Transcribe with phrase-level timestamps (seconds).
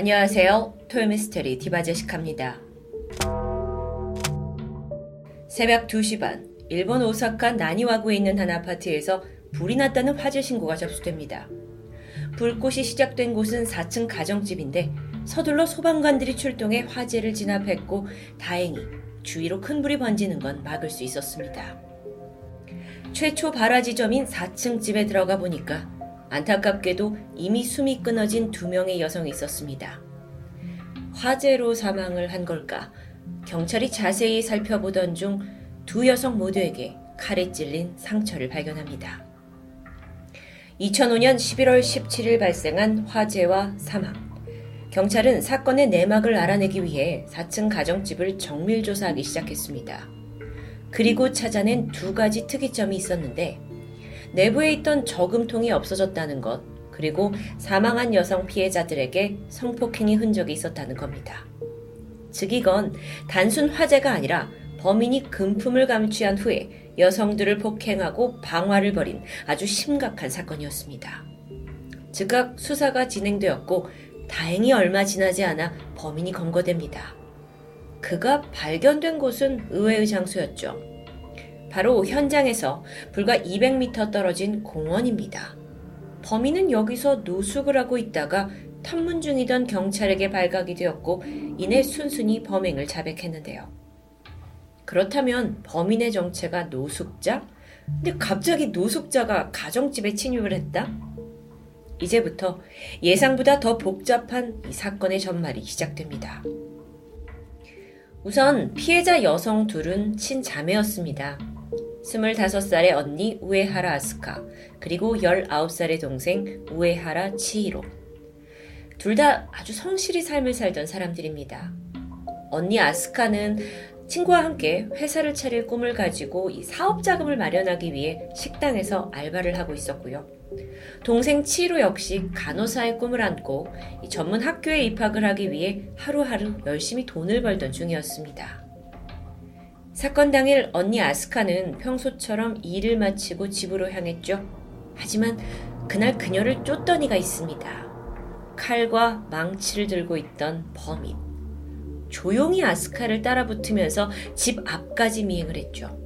[0.00, 0.78] 안녕하세요.
[0.88, 2.58] 토요미스테리 디바제시카입니다.
[5.46, 11.50] 새벽 2시 반, 일본 오사카 나니와구에 있는 한 아파트에서 불이 났다는 화재 신고가 접수됩니다.
[12.38, 14.90] 불꽃이 시작된 곳은 4층 가정집인데
[15.26, 18.06] 서둘러 소방관들이 출동해 화재를 진압했고
[18.38, 18.78] 다행히
[19.22, 21.78] 주위로 큰 불이 번지는 건 막을 수 있었습니다.
[23.12, 25.99] 최초 발화 지점인 4층 집에 들어가 보니까
[26.30, 30.00] 안타깝게도 이미 숨이 끊어진 두 명의 여성이 있었습니다.
[31.12, 32.92] 화재로 사망을 한 걸까?
[33.46, 39.24] 경찰이 자세히 살펴보던 중 두 여성 모두에게 칼에 찔린 상처를 발견합니다.
[40.80, 44.14] 2005년 11월 17일 발생한 화재와 사망.
[44.92, 50.08] 경찰은 사건의 내막을 알아내기 위해 4층 가정집을 정밀 조사하기 시작했습니다.
[50.92, 53.58] 그리고 찾아낸 두 가지 특이점이 있었는데
[54.32, 61.46] 내부에 있던 저금통이 없어졌다는 것, 그리고 사망한 여성 피해자들에게 성폭행의 흔적이 있었다는 겁니다.
[62.30, 62.94] 즉 이건
[63.28, 71.24] 단순 화재가 아니라 범인이 금품을 감취한 후에 여성들을 폭행하고 방화를 벌인 아주 심각한 사건이었습니다.
[72.12, 73.88] 즉각 수사가 진행되었고
[74.28, 77.14] 다행히 얼마 지나지 않아 범인이 검거됩니다.
[78.00, 80.89] 그가 발견된 곳은 의외의 장소였죠.
[81.70, 85.56] 바로 현장에서 불과 200m 떨어진 공원입니다.
[86.22, 88.50] 범인은 여기서 노숙을 하고 있다가
[88.82, 91.22] 탐문 중이던 경찰에게 발각이 되었고
[91.58, 93.68] 이내 순순히 범행을 자백했는데요.
[94.84, 97.46] 그렇다면 범인의 정체가 노숙자?
[97.86, 100.90] 근데 갑자기 노숙자가 가정집에 침입을 했다?
[102.00, 102.60] 이제부터
[103.02, 106.42] 예상보다 더 복잡한 이 사건의 전말이 시작됩니다.
[108.22, 111.38] 우선 피해자 여성 둘은 친자매였습니다.
[112.18, 114.42] 25살의 언니 우에하라 아스카,
[114.80, 117.82] 그리고 19살의 동생 우에하라 치히로.
[118.98, 121.72] 둘 다 아주 성실히 삶을 살던 사람들입니다.
[122.50, 123.58] 언니 아스카는
[124.08, 130.26] 친구와 함께 회사를 차릴 꿈을 가지고 이 사업 자금을 마련하기 위해 식당에서 알바를 하고 있었고요.
[131.04, 133.68] 동생 치로 역시 간호사의 꿈을 안고
[134.08, 138.59] 전문 학교에 입학을 하기 위해 하루하루 열심히 돈을 벌던 중이었습니다.
[140.00, 144.42] 사건 당일 언니 아스카는 평소처럼 일을 마치고 집으로 향했죠.
[144.94, 145.38] 하지만
[145.88, 148.56] 그날 그녀를 쫓던 이가 있습니다.
[148.56, 151.18] 칼과 망치를 들고 있던 범인.
[152.08, 156.00] 조용히 아스카를 따라붙으면서 집 앞까지 미행을 했죠.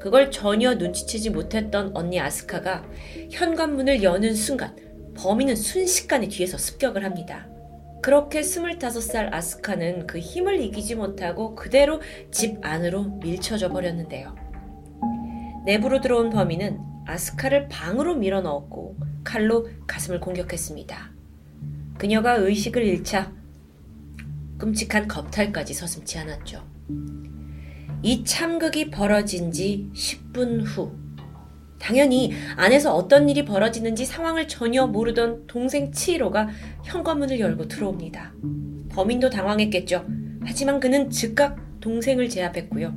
[0.00, 2.84] 그걸 전혀 눈치채지 못했던 언니 아스카가
[3.30, 4.74] 현관문을 여는 순간
[5.14, 7.49] 범인은 순식간에 뒤에서 습격을 합니다.
[8.02, 12.00] 그렇게 25살 아스카는 그 힘을 이기지 못하고 그대로
[12.30, 14.34] 집 안으로 밀쳐져 버렸는데요.
[15.66, 21.12] 내부로 들어온 범인은 아스카를 방으로 밀어 넣었고 칼로 가슴을 공격했습니다.
[21.98, 23.32] 그녀가 의식을 잃자
[24.58, 26.66] 끔찍한 겁탈까지 서슴지 않았죠.
[28.02, 30.99] 이 참극이 벌어진 지 10분 후
[31.80, 36.48] 당연히 안에서 어떤 일이 벌어지는지 상황을 전혀 모르던 동생 치히로가
[36.84, 38.32] 현관문을 열고 들어옵니다.
[38.90, 40.06] 범인도 당황했겠죠.
[40.44, 42.94] 하지만 그는 즉각 동생을 제압했고요.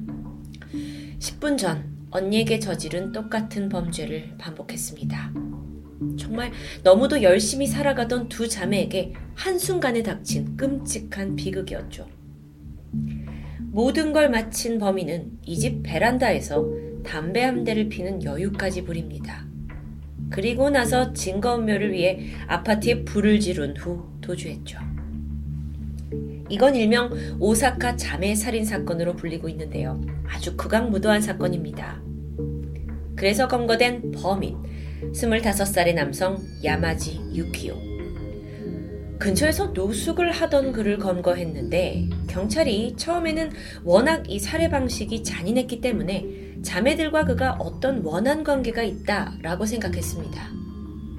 [1.20, 5.34] 10분 전 언니에게 저지른 똑같은 범죄를 반복했습니다.
[6.20, 6.52] 정말
[6.84, 12.08] 너무도 열심히 살아가던 두 자매에게 한순간에 닥친 끔찍한 비극이었죠.
[13.72, 16.66] 모든 걸 마친 범인은 이 집 베란다에서
[17.04, 19.46] 담배 한 대를 피는 여유까지 부립니다.
[20.30, 24.80] 그리고 나서 증거음료를 위해 아파트에 불을 지른 후 도주했죠.
[26.50, 30.02] 이건 일명 오사카 자매 살인 사건으로 불리고 있는데요.
[30.28, 32.02] 아주 극악무도한 사건입니다.
[33.16, 34.58] 그래서 검거된 범인,
[35.14, 37.76] 25살의 남성 야마지 유키오.
[39.20, 43.52] 근처에서 노숙을 하던 그를 검거했는데 경찰이 처음에는
[43.84, 50.42] 워낙 이 살해 방식이 잔인했기 때문에 자매들과 그가 어떤 원한 관계가 있다라고 생각했습니다.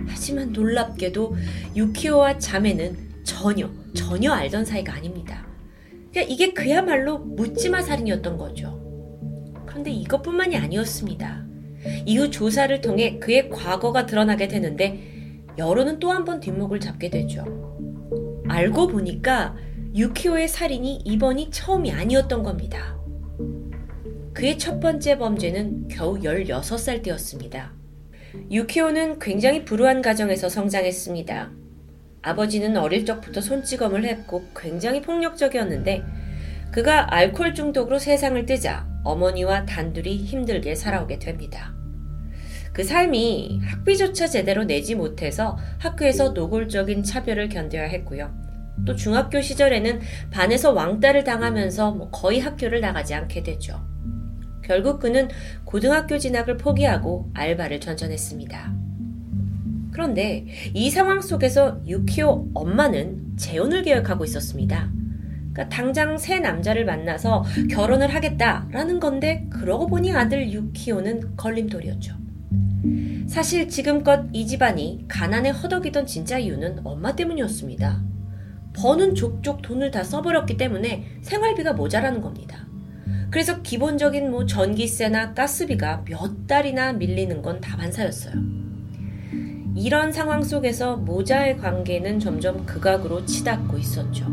[0.08, 1.36] 하지만 놀랍게도
[1.76, 5.46] 유키오와 자매는 전혀, 전혀 알던 사이가 아닙니다.
[6.10, 8.80] 그러니까 이게 그야말로 묻지마 살인이었던 거죠.
[9.66, 11.44] 그런데 이것뿐만이 아니었습니다.
[12.06, 17.44] 이후 조사를 통해 그의 과거가 드러나게 되는데 여론은 또 한 번 뒷목을 잡게 되죠.
[18.48, 19.56] 알고 보니까
[19.94, 22.98] 유키오의 살인이 이번이 처음이 아니었던 겁니다.
[24.32, 27.72] 그의 첫 번째 범죄는 겨우 16살 때였습니다.
[28.50, 31.52] 유키오는 굉장히 불우한 가정에서 성장했습니다.
[32.22, 36.02] 아버지는 어릴 적부터 손찌검을 했고 굉장히 폭력적이었는데
[36.72, 41.72] 그가 알코올 중독으로 세상을 뜨자 어머니와 단둘이 힘들게 살아오게 됩니다.
[42.72, 48.43] 그 삶이 학비조차 제대로 내지 못해서 학교에서 노골적인 차별을 견뎌야 했고요.
[48.86, 50.00] 또 중학교 시절에는
[50.30, 53.80] 반에서 왕따를 당하면서 뭐 거의 학교를 나가지 않게 되죠.
[54.62, 55.28] 결국 그는
[55.64, 58.74] 고등학교 진학을 포기하고 알바를 전전했습니다.
[59.92, 64.90] 그런데 이 상황 속에서 유키오 엄마는 재혼을 계획하고 있었습니다.
[65.52, 72.16] 그러니까 당장 새 남자를 만나서 결혼을 하겠다라는 건데 그러고 보니 아들 유키오는 걸림돌이었죠.
[73.28, 78.13] 사실 지금껏 이 집안이 가난에 허덕이던 진짜 이유는 엄마 때문이었습니다.
[78.74, 82.66] 버는 족족 돈을 다 써버렸기 때문에 생활비가 모자라는 겁니다.
[83.30, 88.34] 그래서 기본적인 뭐 전기세나 가스비가 몇 달이나 밀리는 건 다반사였어요.
[89.76, 94.26] 이런 상황 속에서 모자의 관계는 점점 극악으로 치닫고 있었죠.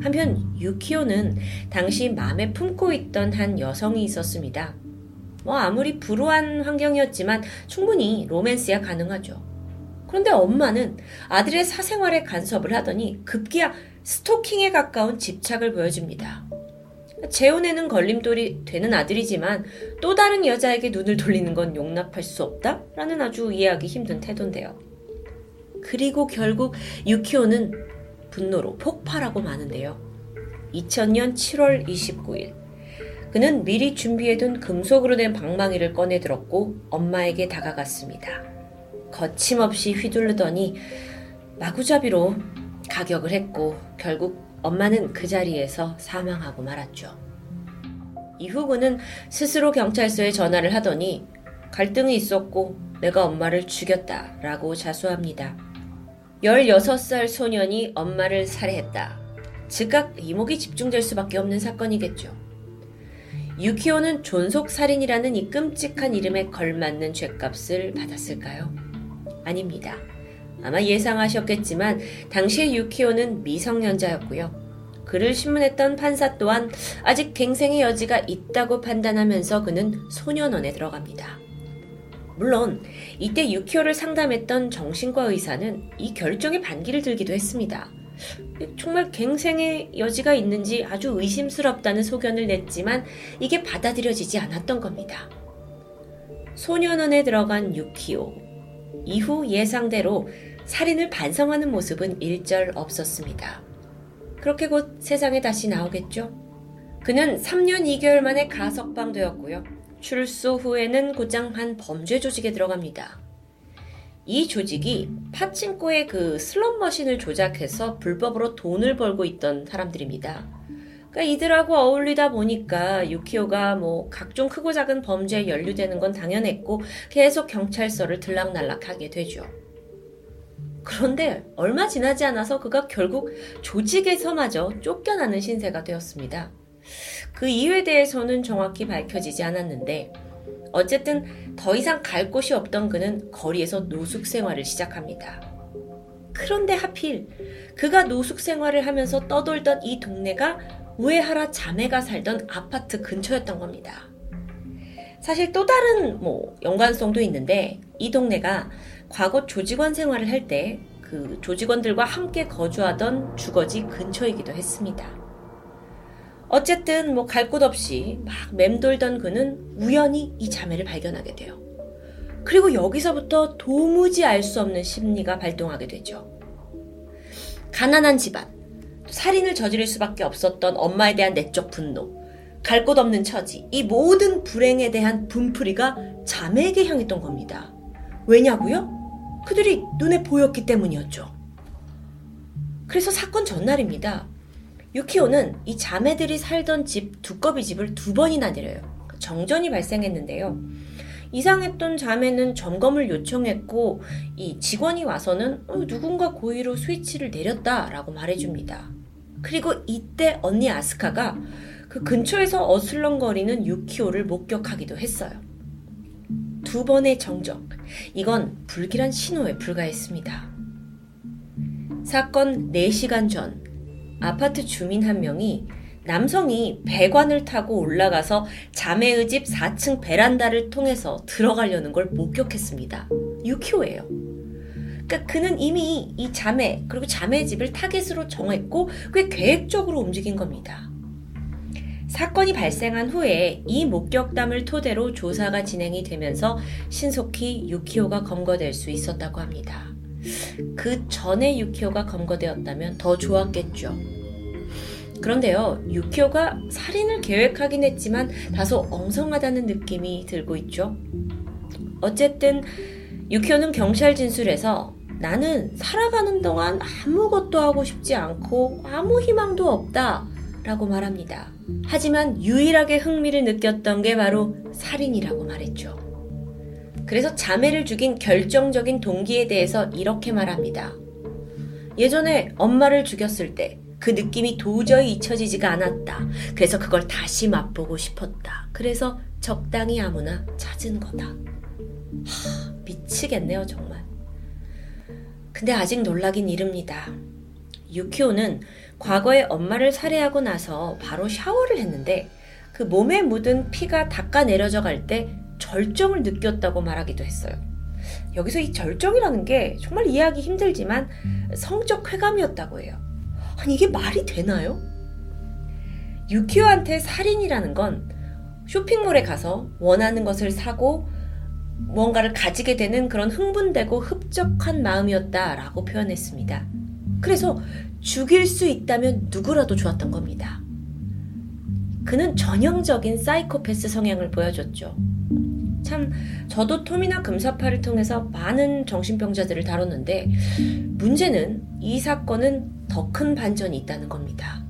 [0.00, 1.38] 한편 유키오는
[1.70, 4.74] 당시 마음에 품고 있던 한 여성이 있었습니다.
[5.42, 9.47] 뭐 아무리 불우한 환경이었지만 충분히 로맨스야 가능하죠.
[10.08, 10.96] 그런데 엄마는
[11.28, 13.72] 아들의 사생활에 간섭을 하더니 급기야
[14.02, 16.46] 스토킹에 가까운 집착을 보여줍니다.
[17.30, 19.64] 재혼에는 걸림돌이 되는 아들이지만
[20.00, 24.78] 또 다른 여자에게 눈을 돌리는 건 용납할 수 없다라는 아주 이해하기 힘든 태도인데요.
[25.82, 26.74] 그리고 결국
[27.06, 27.72] 유키오는
[28.30, 30.00] 분노로 폭발하고 마는데요.
[30.72, 32.54] 2000년 7월 29일
[33.32, 38.57] 그는 미리 준비해둔 금속으로 된 방망이를 꺼내 들었고 엄마에게 다가갔습니다.
[39.10, 40.76] 거침없이 휘둘르더니
[41.58, 42.36] 마구잡이로
[42.88, 47.16] 가격을 했고 결국 엄마는 그 자리에서 사망하고 말았죠.
[48.38, 48.98] 이후 그는
[49.30, 51.26] 스스로 경찰서에 전화를 하더니
[51.72, 55.56] 갈등이 있었고 내가 엄마를 죽였다 라고 자수합니다.
[56.42, 59.18] 16살 소년이 엄마를 살해했다.
[59.68, 62.34] 즉각 이목이 집중될 수밖에 없는 사건이겠죠.
[63.60, 68.87] 유키오는 존속살인이라는 이 끔찍한 이름에 걸맞는 죄값을 받았을까요?
[69.48, 69.96] 아닙니다.
[70.62, 72.00] 아마 예상하셨겠지만
[72.30, 74.68] 당시의 유키오는 미성년자였고요.
[75.04, 76.70] 그를 신문했던 판사 또한
[77.02, 81.38] 아직 갱생의 여지가 있다고 판단하면서 그는 소년원에 들어갑니다.
[82.36, 82.82] 물론
[83.18, 87.90] 이때 유키오를 상담했던 정신과 의사는 이 결정에 반기를 들기도 했습니다.
[88.78, 93.04] 정말 갱생의 여지가 있는지 아주 의심스럽다는 소견을 냈지만
[93.40, 95.30] 이게 받아들여지지 않았던 겁니다.
[96.54, 98.47] 소년원에 들어간 유키오.
[99.04, 100.28] 이후 예상대로
[100.64, 103.62] 살인을 반성하는 모습은 일절 없었습니다.
[104.40, 106.30] 그렇게 곧 세상에 다시 나오겠죠?
[107.02, 109.64] 그는 3년 2개월 만에 가석방되었고요.
[110.00, 113.20] 출소 후에는 곧장 한 범죄 조직에 들어갑니다.
[114.26, 120.57] 이 조직이 파친코의 그 슬롯 머신을 조작해서 불법으로 돈을 벌고 있던 사람들입니다.
[121.10, 128.20] 그러니까 이들하고 어울리다 보니까 유키오가 뭐 각종 크고 작은 범죄에 연루되는 건 당연했고 계속 경찰서를
[128.20, 129.44] 들락날락하게 되죠.
[130.84, 133.30] 그런데 얼마 지나지 않아서 그가 결국
[133.62, 136.50] 조직에서마저 쫓겨나는 신세가 되었습니다.
[137.34, 140.12] 그 이유에 대해서는 정확히 밝혀지지 않았는데
[140.72, 145.40] 어쨌든 더 이상 갈 곳이 없던 그는 거리에서 노숙 생활을 시작합니다.
[146.32, 147.26] 그런데 하필
[147.74, 154.08] 그가 노숙 생활을 하면서 떠돌던 이 동네가 우에하라 자매가 살던 아파트 근처였던 겁니다.
[155.20, 158.70] 사실 또 다른 뭐 연관성도 있는데 이 동네가
[159.08, 165.08] 과거 조직원 생활을 할 때 그 조직원들과 함께 거주하던 주거지 근처이기도 했습니다.
[166.50, 171.58] 어쨌든 뭐 갈 곳 없이 막 맴돌던 그는 우연히 이 자매를 발견하게 돼요.
[172.44, 176.38] 그리고 여기서부터 도무지 알 수 없는 심리가 발동하게 되죠.
[177.72, 178.46] 가난한 집안,
[179.10, 182.18] 살인을 저지를 수밖에 없었던 엄마에 대한 내적 분노,
[182.62, 185.96] 갈 곳 없는 처지, 이 모든 불행에 대한 분풀이가
[186.26, 187.72] 자매에게 향했던 겁니다.
[188.26, 189.42] 왜냐고요?
[189.46, 191.32] 그들이 눈에 보였기 때문이었죠.
[192.86, 194.28] 그래서 사건 전날입니다.
[194.94, 198.80] 유키오는 이 자매들이 살던 집 두꺼비 집을 두 번이나 내려요.
[199.18, 200.58] 정전이 발생했는데요.
[201.32, 204.00] 이상했던 자매는 점검을 요청했고
[204.36, 208.90] 이 직원이 와서는 어, 누군가 고의로 스위치를 내렸다라고 말해줍니다.
[209.42, 211.36] 그리고 이때 언니 아스카가
[211.88, 215.40] 그 근처에서 어슬렁거리는 유키오를 목격하기도 했어요.
[216.64, 217.68] 두 번의 정적.
[218.14, 220.54] 이건 불길한 신호에 불과했습니다.
[222.04, 223.62] 사건 4시간 전
[224.20, 225.66] 아파트 주민 한 명이
[226.04, 233.08] 남성이 배관을 타고 올라가서 자매의 집 4층 베란다를 통해서 들어가려는 걸 목격했습니다.
[233.44, 234.27] 유키오예요.
[235.08, 240.88] 그러니까 그는 이미 이 자매 그리고 자매 집을 타겟으로 정했고 꽤 계획적으로 움직인 겁니다.
[242.08, 246.58] 사건이 발생한 후에 이 목격담을 토대로 조사가 진행이 되면서
[246.90, 249.86] 신속히 유키오가 검거될 수 있었다고 합니다.
[250.76, 253.94] 그 전에 유키오가 검거되었다면 더 좋았겠죠.
[255.20, 260.96] 그런데요, 유키오가 살인을 계획하긴 했지만 다소 엉성하다는 느낌이 들고 있죠.
[262.00, 262.62] 어쨌든
[263.30, 270.26] 유키오는 경찰 진술에서 나는 살아가는 동안 아무것도 하고 싶지 않고 아무 희망도 없다
[270.64, 271.50] 라고 말합니다.
[271.86, 275.98] 하지만 유일하게 흥미를 느꼈던 게 바로 살인이라고 말했죠.
[277.06, 280.92] 그래서 자매를 죽인 결정적인 동기에 대해서 이렇게 말합니다.
[281.96, 286.28] 예전에 엄마를 죽였을 때 그 느낌이 도저히 잊혀지지가 않았다.
[286.54, 288.68] 그래서 그걸 다시 맛보고 싶었다.
[288.72, 291.26] 그래서 적당히 아무나 찾은 거다.
[291.26, 293.97] 하, 미치겠네요, 정말.
[295.58, 297.12] 근데 아직 놀라긴 이릅니다.
[297.92, 298.60] 유키오는
[299.00, 302.30] 과거에 엄마를 살해하고 나서 바로 샤워를 했는데
[302.72, 307.56] 그 몸에 묻은 피가 닦아 내려져 갈 때 절정을 느꼈다고 말하기도 했어요.
[308.36, 311.08] 여기서 이 절정이라는 게 정말 이해하기 힘들지만
[311.56, 312.96] 성적 쾌감이었다고 해요.
[313.56, 314.80] 아니 이게 말이 되나요?
[316.30, 318.08] 유키오한테 살인이라는 건
[318.68, 321.08] 쇼핑몰에 가서 원하는 것을 사고
[321.78, 326.66] 무언가를 가지게 되는 그런 흥분되고 흡족한 마음이었다라고 표현했습니다.
[327.20, 327.60] 그래서
[328.00, 330.60] 죽일 수 있다면 누구라도 좋았던 겁니다.
[332.04, 334.96] 그는 전형적인 사이코패스 성향을 보여줬죠.
[335.82, 336.10] 참,
[336.48, 340.30] 저도 톰이나 금사파를 통해서 많은 정신병자들을 다뤘는데,
[340.98, 344.64] 문제는 이 사건은 더 큰 반전이 있다는 겁니다.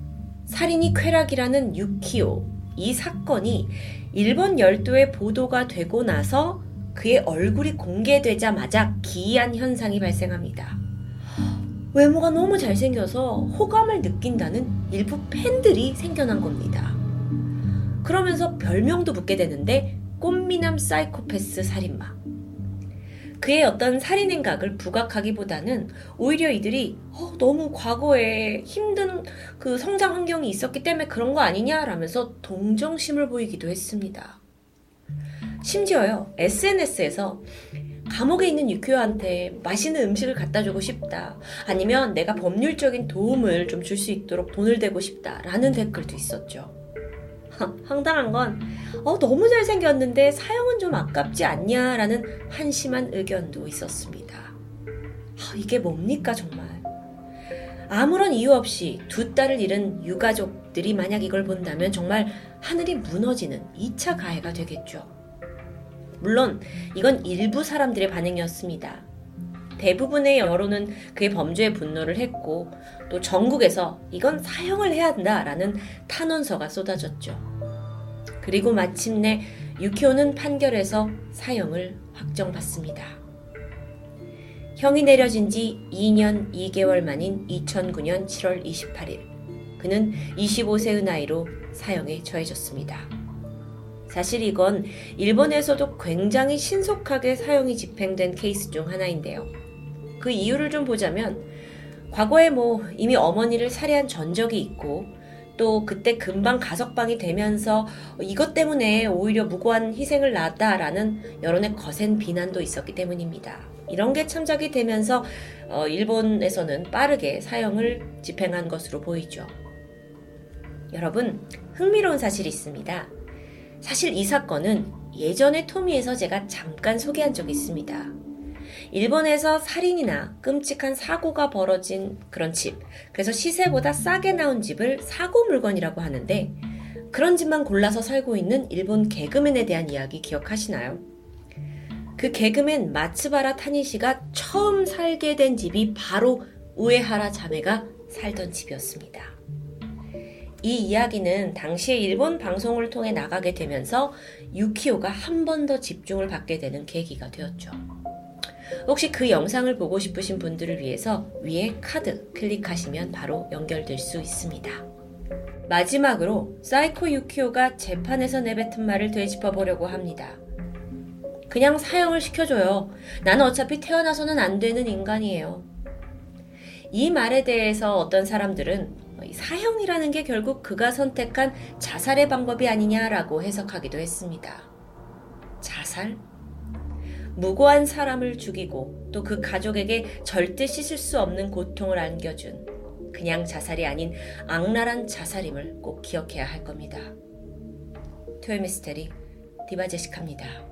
[0.47, 2.45] 살인이 쾌락이라는 유키오,
[2.77, 3.69] 이 사건이
[4.13, 6.63] 일본 열도에 보도가 되고 나서
[6.99, 10.77] 그의 얼굴이 공개되자마자 기이한 현상이 발생합니다.
[11.95, 16.93] 외모가 너무 잘생겨서 호감을 느낀다는 일부 팬들이 생겨난 겁니다.
[18.03, 22.19] 그러면서 별명도 붙게 되는데 꽃미남 사이코패스 살인마.
[23.39, 29.23] 그의 어떤 살인 행각을 부각하기보다는 오히려 이들이 어, 너무 과거에 힘든
[29.61, 34.38] 그 성장 환경이 있었기 때문에 그런 거 아니냐라면서 동정심을 보이기도 했습니다.
[35.63, 37.43] 심지어요, SNS에서
[38.11, 41.39] 감옥에 있는 유키오한테 맛있는 음식을 갖다 주고 싶다.
[41.67, 45.43] 아니면 내가 법률적인 도움을 좀 줄 수 있도록 돈을 대고 싶다.
[45.43, 46.75] 라는 댓글도 있었죠.
[47.85, 48.61] 황당한 건,
[49.05, 51.97] 어, 너무 잘생겼는데 사용은 좀 아깝지 않냐?
[51.97, 54.37] 라는 한심한 의견도 있었습니다.
[54.39, 56.67] 아, 이게 뭡니까, 정말.
[57.91, 62.27] 아무런 이유 없이 두 딸을 잃은 유가족들이 만약 이걸 본다면 정말
[62.61, 65.18] 하늘이 무너지는 2차 가해가 되겠죠.
[66.21, 66.61] 물론
[66.95, 69.09] 이건 일부 사람들의 반응이었습니다.
[69.79, 72.71] 대부분의 여론은 그의 범죄에 분노를 했고
[73.11, 75.77] 또 전국에서 이건 사형을 해야 한다라는
[76.09, 77.39] 탄원서가 쏟아졌죠.
[78.43, 79.43] 그리고 마침내
[79.81, 83.05] 유키오는 판결에서 사형을 확정받습니다.
[84.77, 93.18] 형이 내려진 지 2년 2개월 만인 2009년 7월 28일 그는 25세의 나이로 사형에 처해졌습니다.
[94.11, 94.85] 사실 이건
[95.17, 99.47] 일본에서도 굉장히 신속하게 사형이 집행된 케이스 중 하나인데요.
[100.21, 101.45] 그 이유를 좀 보자면
[102.11, 105.05] 과거에 뭐 이미 어머니를 살해한 전적이 있고
[105.57, 107.87] 또 그때 금방 가석방이 되면서
[108.23, 113.69] 이것 때문에 오히려 무고한 희생을 낳았다라는 여론의 거센 비난도 있었기 때문입니다.
[113.91, 115.25] 이런 게 참작이 되면서
[115.69, 119.47] 어, 일본에서는 빠르게 사형을 집행한 것으로 보이죠.
[120.93, 123.18] 여러분, 흥미로운 사실이 있습니다.
[123.81, 128.13] 사실 이 사건은 예전에 토미에서 제가 잠깐 소개한 적이 있습니다.
[128.93, 132.79] 일본에서 살인이나 끔찍한 사고가 벌어진 그런 집,
[133.13, 136.53] 그래서 시세보다 싸게 나온 집을 사고 물건이라고 하는데
[137.11, 140.99] 그런 집만 골라서 살고 있는 일본 개그맨에 대한 이야기 기억하시나요?
[142.17, 146.45] 그 개그맨 마츠바라 타니시가 처음 살게 된 집이 바로
[146.77, 149.38] 우에하라 자매가 살던 집이었습니다.
[150.69, 154.13] 이 이야기는 당시에 일본 방송을 통해 나가게 되면서
[154.55, 157.71] 유키오가 한 번 더 집중을 받게 되는 계기가 되었죠.
[158.87, 164.71] 혹시 그 영상을 보고 싶으신 분들을 위해서 위에 카드 클릭하시면 바로 연결될 수 있습니다.
[165.71, 170.37] 마지막으로 사이코 유키오가 재판에서 내뱉은 말을 되짚어 보려고 합니다.
[171.49, 172.91] 그냥 사형을 시켜줘요.
[173.25, 175.65] 나는 어차피 태어나서는 안 되는 인간이에요.
[176.93, 184.63] 이 말에 대해서 어떤 사람들은 사형이라는 게 결국 그가 선택한 자살의 방법이 아니냐라고 해석하기도 했습니다.
[185.61, 186.17] 자살?
[187.37, 194.13] 무고한 사람을 죽이고 또 그 가족에게 절대 씻을 수 없는 고통을 안겨준 그냥 자살이 아닌
[194.47, 196.99] 악랄한 자살임을 꼭 기억해야 할 겁니다.
[198.45, 199.11] 토요미스테리
[199.69, 200.68] 디바제식합니다.